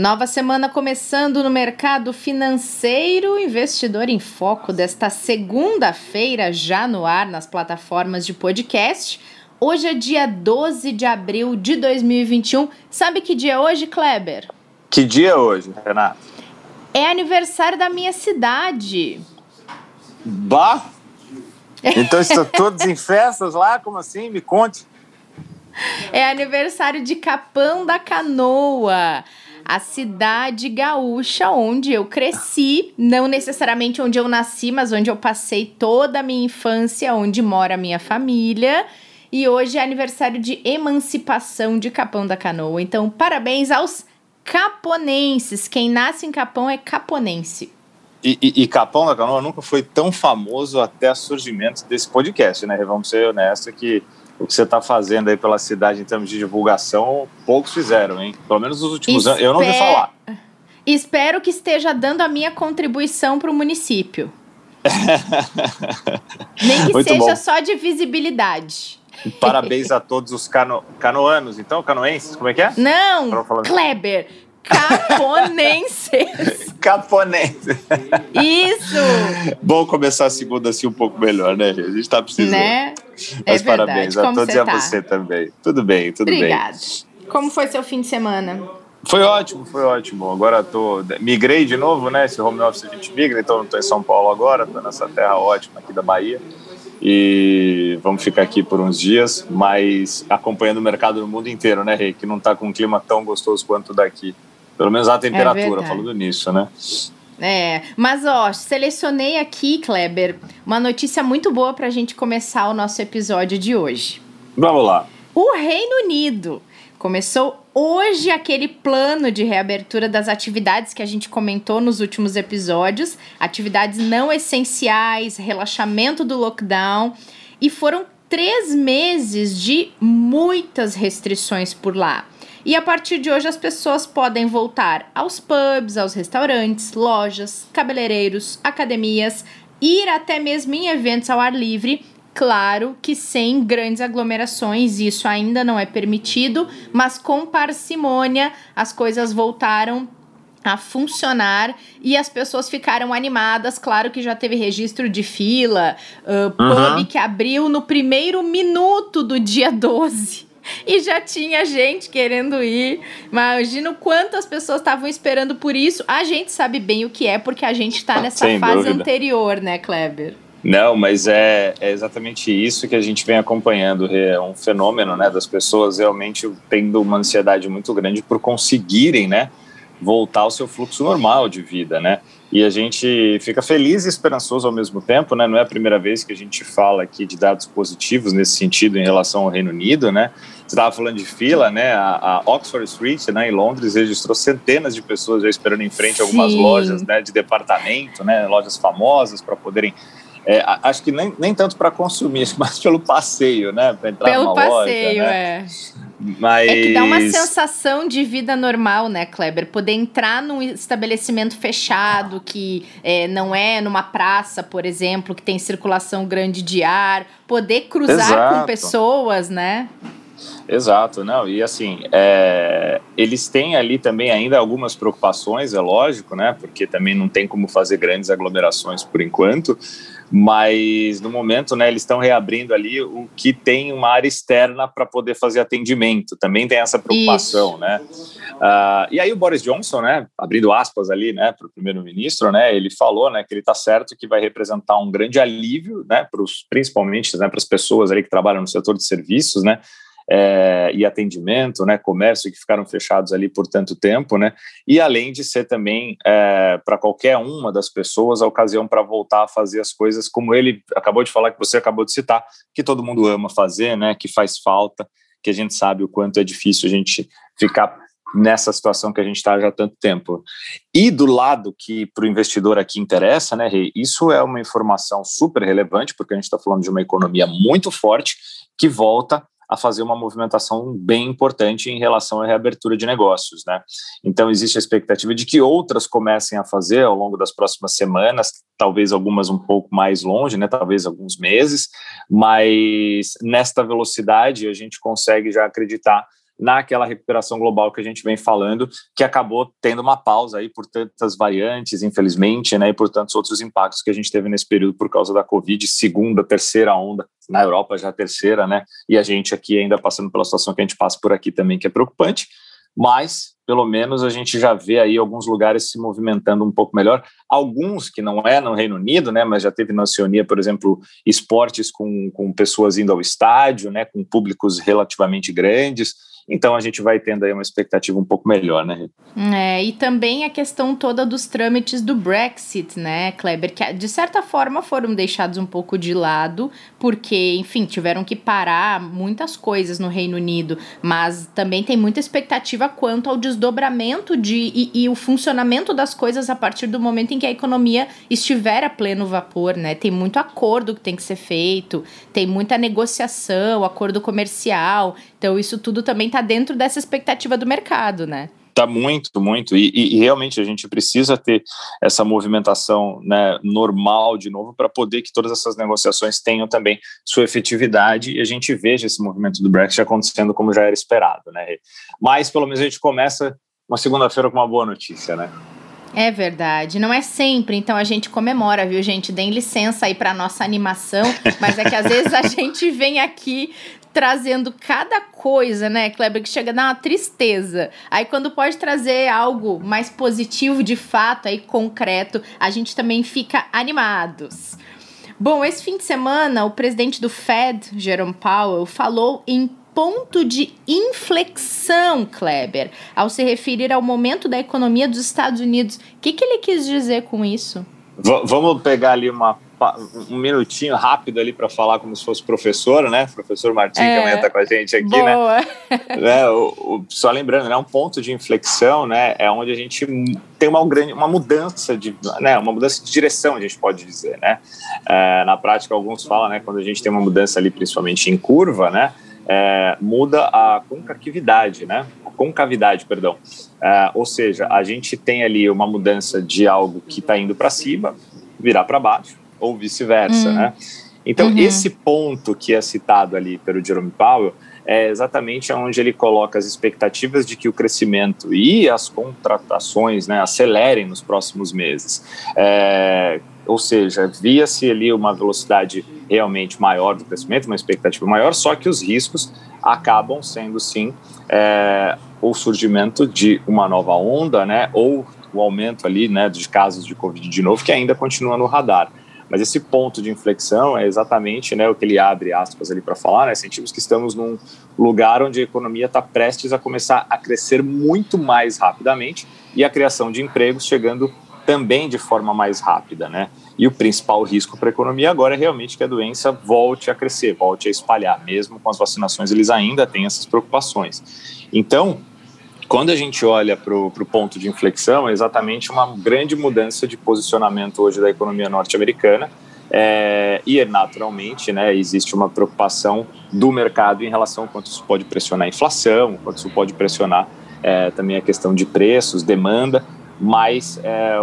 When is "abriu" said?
157.16-157.68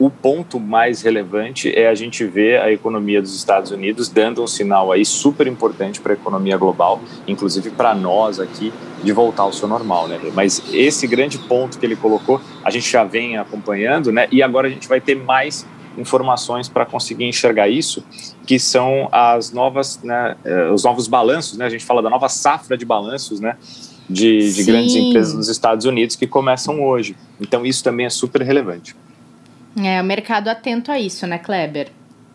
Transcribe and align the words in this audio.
o 0.00 0.08
ponto 0.08 0.58
mais 0.58 1.02
relevante 1.02 1.70
é 1.76 1.86
a 1.86 1.94
gente 1.94 2.24
ver 2.24 2.58
a 2.60 2.72
economia 2.72 3.20
dos 3.20 3.36
Estados 3.36 3.70
Unidos 3.70 4.08
dando 4.08 4.42
um 4.42 4.46
sinal 4.46 4.90
aí 4.90 5.04
super 5.04 5.46
importante 5.46 6.00
para 6.00 6.12
a 6.12 6.16
economia 6.16 6.56
global, 6.56 7.00
inclusive 7.28 7.70
para 7.70 7.94
nós 7.94 8.40
aqui, 8.40 8.72
de 9.04 9.12
voltar 9.12 9.42
ao 9.42 9.52
seu 9.52 9.68
normal, 9.68 10.08
né? 10.08 10.18
Mas 10.34 10.62
esse 10.72 11.06
grande 11.06 11.38
ponto 11.38 11.78
que 11.78 11.84
ele 11.84 11.96
colocou, 11.96 12.40
a 12.64 12.70
gente 12.70 12.90
já 12.90 13.04
vem 13.04 13.36
acompanhando, 13.36 14.10
né? 14.10 14.26
E 14.32 14.42
agora 14.42 14.68
a 14.68 14.70
gente 14.70 14.88
vai 14.88 15.02
ter 15.02 15.14
mais 15.14 15.66
informações 15.98 16.66
para 16.66 16.86
conseguir 16.86 17.24
enxergar 17.24 17.68
isso, 17.68 18.02
que 18.46 18.58
são 18.58 19.06
as 19.12 19.52
novas, 19.52 20.00
né, 20.02 20.34
eh, 20.44 20.70
os 20.70 20.84
novos 20.84 21.08
balanços, 21.08 21.58
né? 21.58 21.66
A 21.66 21.70
gente 21.70 21.84
fala 21.84 22.00
da 22.00 22.08
nova 22.08 22.28
safra 22.28 22.76
de 22.76 22.86
balanços, 22.86 23.38
né? 23.38 23.56
De, 24.12 24.52
de 24.52 24.64
grandes 24.64 24.96
empresas 24.96 25.34
nos 25.34 25.48
Estados 25.48 25.84
Unidos 25.86 26.16
que 26.16 26.26
começam 26.26 26.82
hoje. 26.82 27.14
Então 27.40 27.64
isso 27.64 27.84
também 27.84 28.06
é 28.06 28.10
super 28.10 28.42
relevante. 28.42 28.96
É, 29.76 30.00
o 30.00 30.04
mercado 30.04 30.48
atento 30.48 30.90
a 30.90 30.98
isso, 30.98 31.26
né, 31.26 31.38
Kleber? 31.38 31.88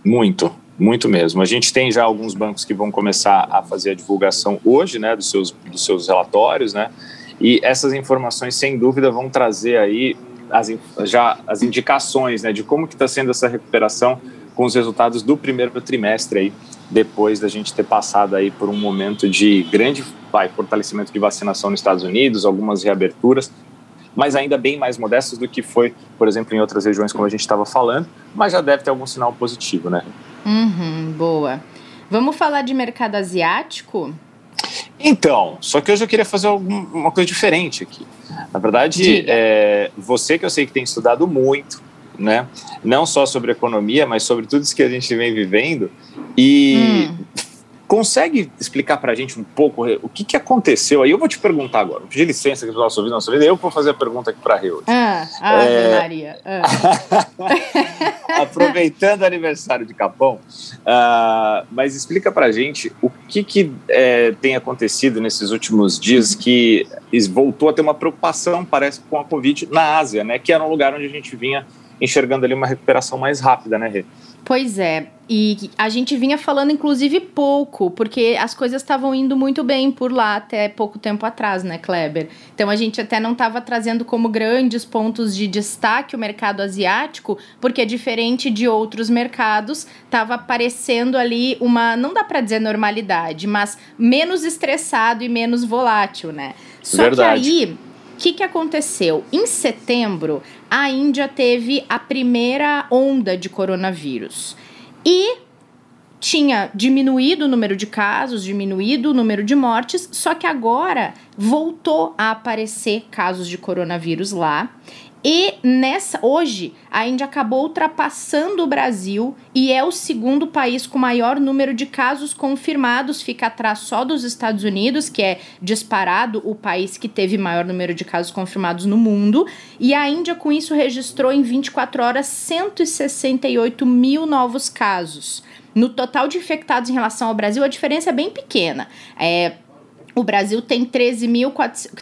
Muito, 0.03 0.55
muito 0.79 1.09
mesmo. 1.09 1.41
A 1.41 1.45
gente 1.45 1.73
tem 1.73 1.91
já 1.91 2.03
alguns 2.03 2.33
bancos 2.33 2.63
que 2.63 2.73
vão 2.73 2.89
começar 2.89 3.47
a 3.51 3.61
fazer 3.61 3.91
a 3.91 3.93
divulgação 3.93 4.59
hoje, 4.63 4.99
né, 4.99 5.15
dos 5.15 5.29
seus, 5.29 5.51
dos 5.51 5.83
seus 5.83 6.07
relatórios, 6.07 6.73
né, 6.73 6.89
e 7.41 7.59
essas 7.61 7.93
informações, 7.93 8.55
sem 8.55 8.77
dúvida, 8.77 9.11
vão 9.11 9.29
trazer 9.29 9.77
aí 9.77 10.15
as, 10.49 10.71
já 11.03 11.37
as 11.45 11.61
indicações, 11.61 12.43
né, 12.43 12.53
de 12.53 12.63
como 12.63 12.87
que 12.87 12.95
está 12.95 13.07
sendo 13.07 13.31
essa 13.31 13.47
recuperação 13.47 14.21
com 14.55 14.63
os 14.63 14.75
resultados 14.75 15.21
do 15.21 15.35
primeiro 15.35 15.81
trimestre 15.81 16.39
aí, 16.39 16.53
depois 16.89 17.39
da 17.39 17.47
gente 17.47 17.73
ter 17.73 17.83
passado 17.83 18.35
aí 18.35 18.51
por 18.51 18.69
um 18.69 18.75
momento 18.75 19.29
de 19.29 19.63
grande 19.63 20.03
vai, 20.31 20.49
fortalecimento 20.49 21.13
de 21.13 21.19
vacinação 21.19 21.69
nos 21.69 21.79
Estados 21.79 22.03
Unidos, 22.03 22.45
algumas 22.45 22.83
reaberturas, 22.83 23.51
mas 24.15 24.35
ainda 24.35 24.57
bem 24.57 24.77
mais 24.77 24.97
modestas 24.97 25.37
do 25.37 25.47
que 25.47 25.61
foi, 25.61 25.93
por 26.17 26.27
exemplo, 26.27 26.55
em 26.55 26.59
outras 26.59 26.85
regiões, 26.85 27.11
como 27.11 27.25
a 27.25 27.29
gente 27.29 27.41
estava 27.41 27.65
falando, 27.65 28.07
mas 28.33 28.53
já 28.53 28.61
deve 28.61 28.83
ter 28.83 28.89
algum 28.89 29.05
sinal 29.05 29.33
positivo, 29.33 29.89
né? 29.89 30.03
Uhum, 30.45 31.13
boa. 31.17 31.61
Vamos 32.09 32.35
falar 32.35 32.61
de 32.61 32.73
mercado 32.73 33.15
asiático? 33.15 34.13
Então, 34.99 35.57
só 35.59 35.81
que 35.81 35.91
hoje 35.91 36.03
eu 36.03 36.07
queria 36.07 36.25
fazer 36.25 36.47
uma 36.47 37.11
coisa 37.11 37.27
diferente 37.27 37.83
aqui. 37.83 38.05
Na 38.53 38.59
verdade, 38.59 39.25
é, 39.27 39.91
você 39.97 40.37
que 40.37 40.45
eu 40.45 40.49
sei 40.49 40.65
que 40.65 40.71
tem 40.71 40.83
estudado 40.83 41.27
muito, 41.27 41.81
né? 42.17 42.47
Não 42.83 43.05
só 43.05 43.25
sobre 43.25 43.51
economia, 43.51 44.05
mas 44.05 44.23
sobre 44.23 44.45
tudo 44.45 44.63
isso 44.63 44.75
que 44.75 44.83
a 44.83 44.89
gente 44.89 45.13
vem 45.15 45.33
vivendo. 45.33 45.91
E 46.37 47.09
hum. 47.09 47.25
consegue 47.87 48.51
explicar 48.59 48.97
para 48.97 49.11
a 49.11 49.15
gente 49.15 49.39
um 49.39 49.43
pouco 49.43 49.85
o 50.01 50.09
que, 50.09 50.23
que 50.23 50.35
aconteceu? 50.35 51.03
Aí 51.03 51.11
eu 51.11 51.17
vou 51.17 51.27
te 51.27 51.39
perguntar 51.39 51.79
agora. 51.79 52.01
Vou 52.01 52.09
pedir 52.09 52.25
licença 52.25 52.65
aqui 52.65 52.73
do 52.73 52.79
nosso 52.79 52.99
ouvido. 52.99 53.45
Eu 53.45 53.55
vou 53.55 53.71
fazer 53.71 53.91
a 53.91 53.93
pergunta 53.93 54.31
aqui 54.31 54.39
para 54.41 54.55
a 54.55 54.57
Ah, 54.87 55.27
ah 55.41 55.63
é... 55.63 55.99
Maria. 55.99 56.39
Ah. 56.45 56.63
aproveitando 58.41 59.21
o 59.21 59.25
aniversário 59.25 59.85
de 59.85 59.93
Capão, 59.93 60.39
uh, 60.81 61.65
mas 61.71 61.95
explica 61.95 62.31
para 62.31 62.47
a 62.47 62.51
gente 62.51 62.91
o 63.01 63.09
que, 63.09 63.43
que 63.43 63.71
é, 63.87 64.33
tem 64.41 64.55
acontecido 64.55 65.21
nesses 65.21 65.51
últimos 65.51 65.99
dias 65.99 66.35
que 66.35 66.87
voltou 67.31 67.69
a 67.69 67.73
ter 67.73 67.81
uma 67.81 67.93
preocupação, 67.93 68.65
parece, 68.65 69.01
com 69.09 69.17
a 69.17 69.23
Covid 69.23 69.67
na 69.71 69.97
Ásia, 69.97 70.23
né? 70.23 70.39
Que 70.39 70.51
era 70.51 70.63
um 70.63 70.69
lugar 70.69 70.93
onde 70.93 71.05
a 71.05 71.09
gente 71.09 71.35
vinha 71.35 71.65
enxergando 72.01 72.45
ali 72.45 72.53
uma 72.53 72.67
recuperação 72.67 73.17
mais 73.17 73.39
rápida, 73.39 73.79
né, 73.79 73.87
Rê? 73.87 74.05
Pois 74.45 74.77
é, 74.77 75.07
e 75.27 75.71
a 75.75 75.89
gente 75.89 76.15
vinha 76.15 76.37
falando 76.37 76.71
inclusive 76.71 77.19
pouco, 77.19 77.89
porque 77.89 78.37
as 78.39 78.53
coisas 78.53 78.79
estavam 78.79 79.15
indo 79.15 79.35
muito 79.35 79.63
bem 79.63 79.91
por 79.91 80.11
lá 80.11 80.35
até 80.35 80.69
pouco 80.69 80.99
tempo 80.99 81.25
atrás, 81.25 81.63
né, 81.63 81.79
Kleber? 81.79 82.29
Então 82.53 82.69
a 82.69 82.75
gente 82.75 83.01
até 83.01 83.19
não 83.19 83.31
estava 83.31 83.59
trazendo 83.59 84.05
como 84.05 84.29
grandes 84.29 84.85
pontos 84.85 85.35
de 85.35 85.47
destaque 85.47 86.15
o 86.15 86.19
mercado 86.19 86.61
asiático, 86.61 87.39
porque 87.59 87.83
diferente 87.87 88.51
de 88.51 88.67
outros 88.67 89.09
mercados, 89.09 89.87
estava 90.03 90.35
aparecendo 90.35 91.17
ali 91.17 91.57
uma, 91.59 91.97
não 91.97 92.13
dá 92.13 92.23
para 92.23 92.39
dizer 92.39 92.59
normalidade, 92.59 93.47
mas 93.47 93.79
menos 93.97 94.43
estressado 94.43 95.23
e 95.23 95.29
menos 95.29 95.63
volátil, 95.63 96.31
né? 96.31 96.53
Só 96.83 97.01
Verdade. 97.01 97.41
que 97.41 97.63
aí 97.63 97.77
o 98.15 98.17
que, 98.17 98.31
que 98.31 98.43
aconteceu? 98.43 99.25
Em 99.29 99.45
setembro, 99.45 100.41
a 100.71 100.89
Índia 100.89 101.27
teve 101.27 101.83
a 101.89 101.99
primeira 101.99 102.87
onda 102.89 103.37
de 103.37 103.49
coronavírus. 103.49 104.55
E 105.05 105.39
tinha 106.25 106.71
diminuído 106.73 107.45
o 107.45 107.47
número 107.47 107.75
de 107.75 107.85
casos, 107.85 108.43
diminuído 108.43 109.11
o 109.11 109.13
número 109.13 109.43
de 109.43 109.53
mortes, 109.53 110.09
só 110.11 110.33
que 110.33 110.47
agora 110.47 111.13
voltou 111.37 112.15
a 112.17 112.31
aparecer 112.31 113.05
casos 113.11 113.47
de 113.47 113.59
coronavírus 113.59 114.31
lá. 114.31 114.71
E 115.23 115.53
nessa 115.61 116.17
hoje 116.23 116.73
a 116.89 117.07
Índia 117.07 117.25
acabou 117.25 117.61
ultrapassando 117.61 118.63
o 118.63 118.67
Brasil 118.67 119.35
e 119.53 119.71
é 119.71 119.83
o 119.83 119.91
segundo 119.91 120.47
país 120.47 120.87
com 120.87 120.97
maior 120.97 121.39
número 121.39 121.75
de 121.75 121.85
casos 121.85 122.33
confirmados, 122.33 123.21
fica 123.21 123.45
atrás 123.45 123.79
só 123.79 124.03
dos 124.03 124.23
Estados 124.23 124.63
Unidos, 124.63 125.09
que 125.09 125.21
é 125.21 125.39
disparado 125.61 126.41
o 126.43 126.55
país 126.55 126.97
que 126.97 127.07
teve 127.07 127.37
maior 127.37 127.65
número 127.65 127.93
de 127.93 128.03
casos 128.03 128.31
confirmados 128.31 128.87
no 128.87 128.97
mundo. 128.97 129.45
E 129.79 129.93
a 129.93 130.09
Índia 130.09 130.33
com 130.33 130.51
isso 130.51 130.73
registrou 130.73 131.31
em 131.31 131.43
24 131.43 132.01
horas 132.01 132.25
168 132.25 133.85
mil 133.85 134.25
novos 134.25 134.69
casos. 134.69 135.43
No 135.75 135.89
total 135.89 136.27
de 136.27 136.37
infectados 136.37 136.89
em 136.89 136.93
relação 136.93 137.27
ao 137.27 137.33
Brasil, 137.35 137.63
a 137.63 137.67
diferença 137.67 138.09
é 138.09 138.13
bem 138.13 138.29
pequena. 138.29 138.87
É, 139.19 139.57
o 140.15 140.23
Brasil 140.23 140.61
tem 140.61 140.85
13, 140.85 141.27
mil, 141.27 141.51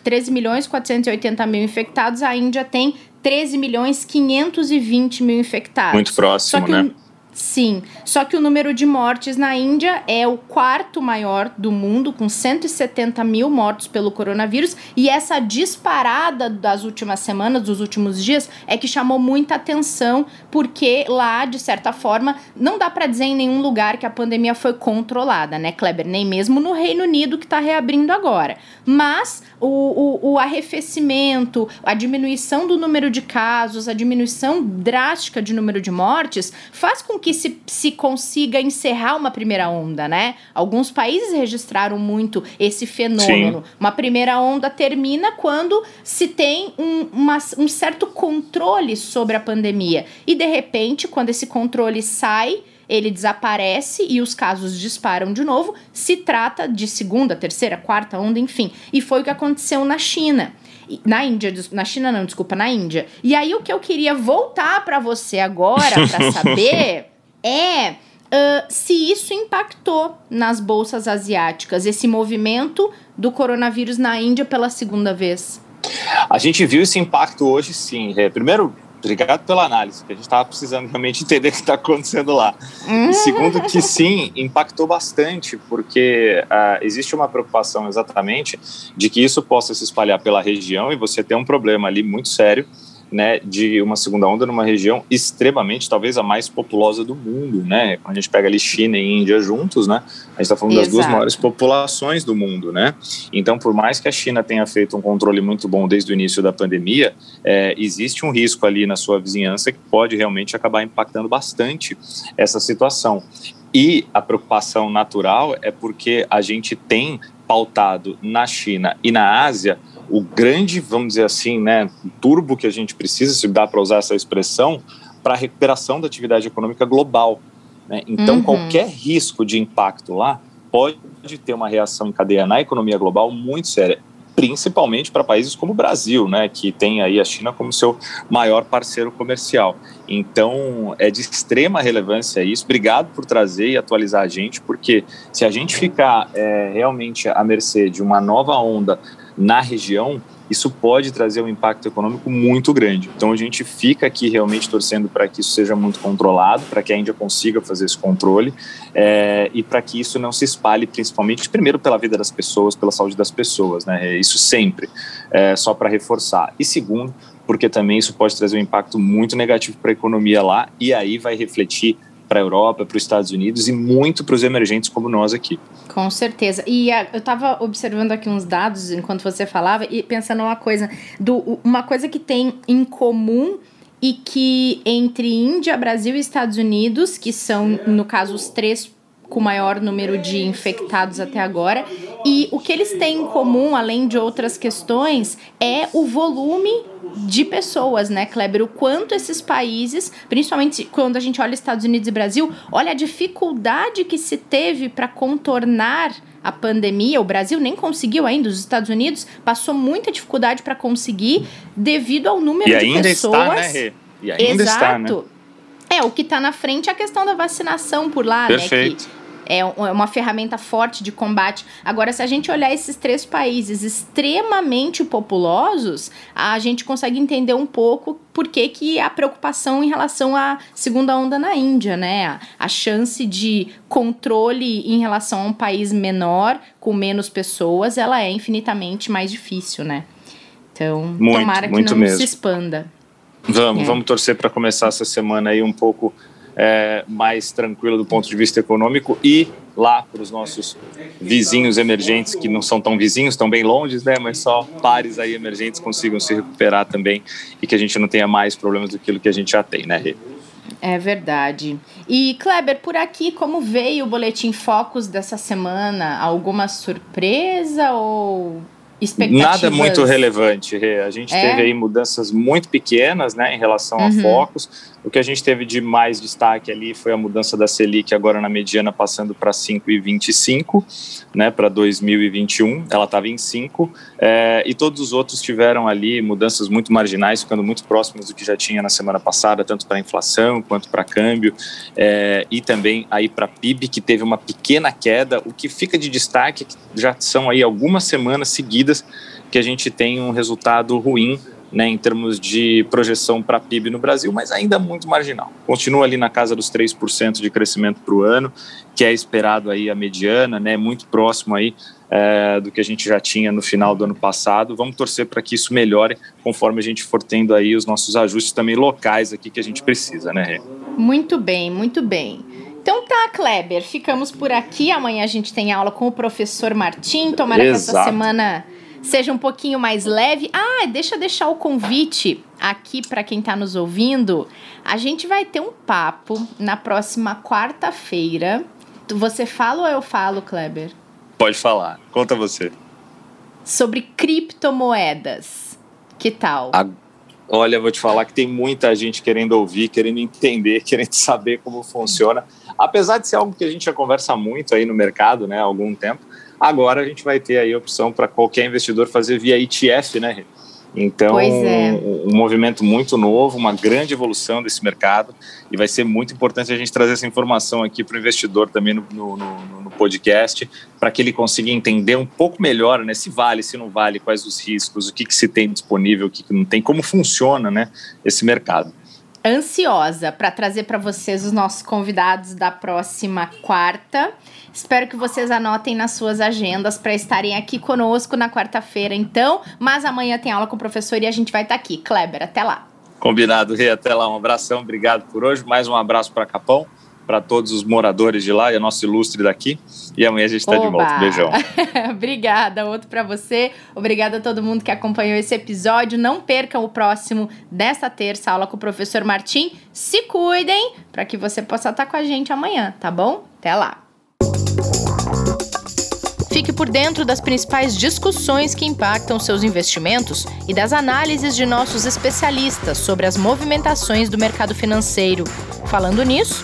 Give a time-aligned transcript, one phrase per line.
[0.03, 5.93] 13 milhões 480 mil infectados, a Índia tem 13 milhões 520 mil infectados.
[5.93, 6.91] Muito próximo, né?
[7.33, 12.13] Sim, só que o número de mortes na Índia é o quarto maior do mundo,
[12.13, 18.49] com 170 mil mortos pelo coronavírus, e essa disparada das últimas semanas, dos últimos dias,
[18.67, 23.35] é que chamou muita atenção, porque lá, de certa forma, não dá para dizer em
[23.35, 26.07] nenhum lugar que a pandemia foi controlada, né, Kleber?
[26.07, 28.57] Nem mesmo no Reino Unido, que está reabrindo agora.
[28.85, 29.67] Mas o,
[30.21, 35.89] o, o arrefecimento, a diminuição do número de casos, a diminuição drástica de número de
[35.89, 40.35] mortes, faz com que se, se consiga encerrar uma primeira onda, né?
[40.53, 43.63] Alguns países registraram muito esse fenômeno.
[43.63, 43.71] Sim.
[43.79, 50.05] Uma primeira onda termina quando se tem um, uma, um certo controle sobre a pandemia.
[50.27, 55.73] E de repente, quando esse controle sai, ele desaparece e os casos disparam de novo.
[55.93, 58.71] Se trata de segunda, terceira, quarta onda, enfim.
[58.91, 60.53] E foi o que aconteceu na China.
[61.05, 63.07] Na Índia, na China não, desculpa, na Índia.
[63.23, 67.12] E aí o que eu queria voltar para você agora para saber
[67.43, 67.95] é uh,
[68.69, 75.62] se isso impactou nas bolsas asiáticas, esse movimento do coronavírus na Índia pela segunda vez.
[76.29, 78.13] A gente viu esse impacto hoje, sim.
[78.17, 78.73] É, primeiro,
[79.03, 82.55] obrigado pela análise, que a gente estava precisando realmente entender o que está acontecendo lá.
[82.88, 83.09] Uhum.
[83.09, 88.57] E segundo, que sim, impactou bastante, porque uh, existe uma preocupação exatamente
[88.95, 92.29] de que isso possa se espalhar pela região e você ter um problema ali muito
[92.29, 92.65] sério
[93.13, 97.98] né, de uma segunda onda numa região extremamente, talvez a mais populosa do mundo, né?
[97.98, 100.01] Quando a gente pega ali China e Índia juntos, né?
[100.05, 100.88] A gente está falando Exato.
[100.88, 102.96] das duas maiores populações do mundo, né?
[103.32, 106.41] Então, por mais que a China tenha feito um controle muito bom desde o início
[106.41, 111.29] da pandemia, é, existe um risco ali na sua vizinhança que pode realmente acabar impactando
[111.29, 111.98] bastante
[112.36, 113.24] essa situação.
[113.74, 119.77] E a preocupação natural é porque a gente tem pautado na China e na Ásia
[120.10, 121.89] o grande, vamos dizer assim, né,
[122.22, 124.81] turbo que a gente precisa, se dá para usar essa expressão,
[125.22, 127.39] para a recuperação da atividade econômica global.
[127.88, 128.01] Né?
[128.07, 128.43] Então, uhum.
[128.43, 130.41] qualquer risco de impacto lá
[130.72, 134.00] pode ter uma reação em cadeia na economia global muito séria,
[134.36, 137.98] principalmente para países como o Brasil, né, que tem aí a China como seu
[138.29, 139.77] maior parceiro comercial.
[140.07, 142.65] Então, é de extrema relevância isso.
[142.65, 147.43] Obrigado por trazer e atualizar a gente, porque se a gente ficar é, realmente à
[147.43, 149.00] mercê de uma nova onda
[149.37, 153.09] na região, isso pode trazer um impacto econômico muito grande.
[153.15, 156.93] Então a gente fica aqui realmente torcendo para que isso seja muito controlado, para que
[156.93, 158.53] a Índia consiga fazer esse controle
[158.93, 162.91] é, e para que isso não se espalhe, principalmente, primeiro pela vida das pessoas, pela
[162.91, 164.17] saúde das pessoas, né?
[164.17, 164.89] Isso sempre,
[165.31, 166.53] é, só para reforçar.
[166.59, 167.13] E segundo,
[167.47, 171.17] porque também isso pode trazer um impacto muito negativo para a economia lá e aí
[171.17, 171.97] vai refletir
[172.33, 175.59] para a Europa, para os Estados Unidos e muito para os emergentes como nós aqui.
[175.87, 176.63] Com certeza.
[176.65, 180.89] E a, eu estava observando aqui uns dados enquanto você falava e pensando uma coisa,
[181.19, 183.59] do, uma coisa que tem em comum
[184.01, 188.91] e que entre Índia, Brasil e Estados Unidos, que são, no caso, os três
[189.33, 191.83] com maior número de infectados até agora.
[192.23, 196.69] E o que eles têm em comum, além de outras questões, é o volume
[197.27, 198.61] de pessoas, né, Kleber?
[198.61, 202.93] O quanto esses países, principalmente quando a gente olha Estados Unidos e Brasil, olha a
[202.93, 206.13] dificuldade que se teve para contornar
[206.43, 207.19] a pandemia.
[207.19, 212.39] O Brasil nem conseguiu ainda, os Estados Unidos passou muita dificuldade para conseguir devido ao
[212.39, 213.39] número e de ainda pessoas.
[213.39, 213.93] Está, né, Rê?
[214.21, 214.83] E ainda Exato.
[214.83, 215.23] está, né?
[215.89, 219.03] É, o que está na frente é a questão da vacinação por lá, Perfeito.
[219.03, 219.09] né?
[219.09, 221.65] Que é, é uma ferramenta forte de combate.
[221.83, 227.65] Agora, se a gente olhar esses três países extremamente populosos, a gente consegue entender um
[227.65, 232.25] pouco por que, que a preocupação em relação à segunda onda na Índia, né?
[232.27, 238.21] A, a chance de controle em relação a um país menor, com menos pessoas, ela
[238.21, 240.03] é infinitamente mais difícil, né?
[240.73, 242.17] Então, Muito, tomara que muito não mesmo.
[242.17, 242.88] se expanda.
[243.43, 243.85] Vamos, É.
[243.85, 246.12] vamos torcer para começar essa semana aí um pouco
[246.55, 250.77] é, mais tranquila do ponto de vista econômico e lá para os nossos
[251.19, 254.15] vizinhos emergentes, que não são tão vizinhos, estão bem longe, né?
[254.19, 257.24] Mas só pares aí emergentes consigam se recuperar também
[257.62, 259.98] e que a gente não tenha mais problemas do que a gente já tem, né,
[259.98, 260.15] Rê?
[260.81, 261.77] É verdade.
[262.07, 266.19] E Kleber, por aqui, como veio o boletim Focus dessa semana?
[266.19, 268.62] Alguma surpresa ou?
[269.17, 271.01] Nada muito relevante, Rê.
[271.01, 271.41] A gente É?
[271.50, 274.22] teve aí mudanças muito pequenas, né, em relação a Uhum.
[274.22, 274.92] focos.
[275.03, 278.39] O que a gente teve de mais destaque ali foi a mudança da Selic agora
[278.39, 280.83] na mediana passando para 5,25,
[281.36, 282.86] né, para 2021.
[282.89, 287.62] Ela estava em 5 é, e todos os outros tiveram ali mudanças muito marginais, ficando
[287.62, 291.53] muito próximos do que já tinha na semana passada, tanto para inflação quanto para câmbio
[291.98, 295.41] é, e também aí para PIB que teve uma pequena queda.
[295.45, 299.03] O que fica de destaque é já são aí algumas semanas seguidas
[299.51, 301.39] que a gente tem um resultado ruim
[301.73, 305.51] né, em termos de projeção para PIB no Brasil, mas ainda muito marginal.
[305.65, 308.53] Continua ali na casa dos 3% de crescimento para o ano,
[308.95, 311.73] que é esperado aí a mediana, né, muito próximo aí
[312.12, 314.75] é, do que a gente já tinha no final do ano passado.
[314.75, 318.53] Vamos torcer para que isso melhore conforme a gente for tendo aí os nossos ajustes
[318.53, 320.62] também locais aqui que a gente precisa, né, Rê?
[320.95, 322.45] Muito bem, muito bem.
[322.83, 324.91] Então tá, Kleber, ficamos por aqui.
[324.91, 327.31] Amanhã a gente tem aula com o professor Martim.
[327.31, 328.09] Tomara que essa Exato.
[328.09, 328.65] semana
[329.03, 330.49] seja um pouquinho mais leve.
[330.51, 334.47] Ah, deixa eu deixar o convite aqui para quem está nos ouvindo.
[334.83, 338.65] A gente vai ter um papo na próxima quarta-feira.
[339.13, 340.91] Você fala ou eu falo, Kleber?
[341.37, 342.71] Pode falar, conta você.
[343.63, 345.77] Sobre criptomoedas.
[346.17, 346.71] Que tal?
[346.73, 346.87] A-
[347.49, 351.83] Olha, vou te falar que tem muita gente querendo ouvir, querendo entender, querendo saber como
[351.83, 352.45] funciona.
[352.77, 355.63] Apesar de ser algo que a gente já conversa muito aí no mercado, né, há
[355.63, 356.21] algum tempo,
[356.63, 360.45] agora a gente vai ter aí a opção para qualquer investidor fazer via ETF, né?
[360.95, 361.45] Então, é.
[361.45, 365.34] um, movimento muito novo, uma grande evolução desse mercado
[365.71, 368.93] e vai ser muito importante a gente trazer essa informação aqui para o investidor também
[368.93, 373.30] no, no, no- no podcast, para que ele consiga entender um pouco melhor, né, se
[373.30, 376.43] vale, se não vale, quais os riscos, o que, que se tem disponível, o que,
[376.43, 377.89] que não tem, como funciona, né,
[378.23, 378.93] esse mercado.
[379.45, 384.32] Ansiosa para trazer para vocês os nossos convidados da próxima quarta.
[384.73, 389.62] Espero que vocês anotem nas suas agendas para estarem aqui conosco na quarta-feira, então.
[389.79, 391.97] Mas amanhã tem aula com o professor e a gente vai estar aqui.
[391.97, 392.88] Kleber, até lá.
[393.19, 396.86] Combinado, Rê, até lá, um abração, obrigado por hoje, mais um abraço para Capão,
[397.25, 399.79] para todos os moradores de lá e a nossa ilustre daqui,
[400.17, 401.49] e amanhã a gente está de volta, beijão.
[402.12, 403.71] Obrigada, outro para você.
[403.95, 406.17] Obrigada a todo mundo que acompanhou esse episódio.
[406.17, 409.71] Não percam o próximo desta terça aula com o professor Martim.
[409.91, 413.45] Se cuidem para que você possa estar com a gente amanhã, tá bom?
[413.59, 414.03] Até lá.
[416.53, 422.05] Fique por dentro das principais discussões que impactam seus investimentos e das análises de nossos
[422.05, 425.45] especialistas sobre as movimentações do mercado financeiro.
[425.88, 426.63] Falando nisso,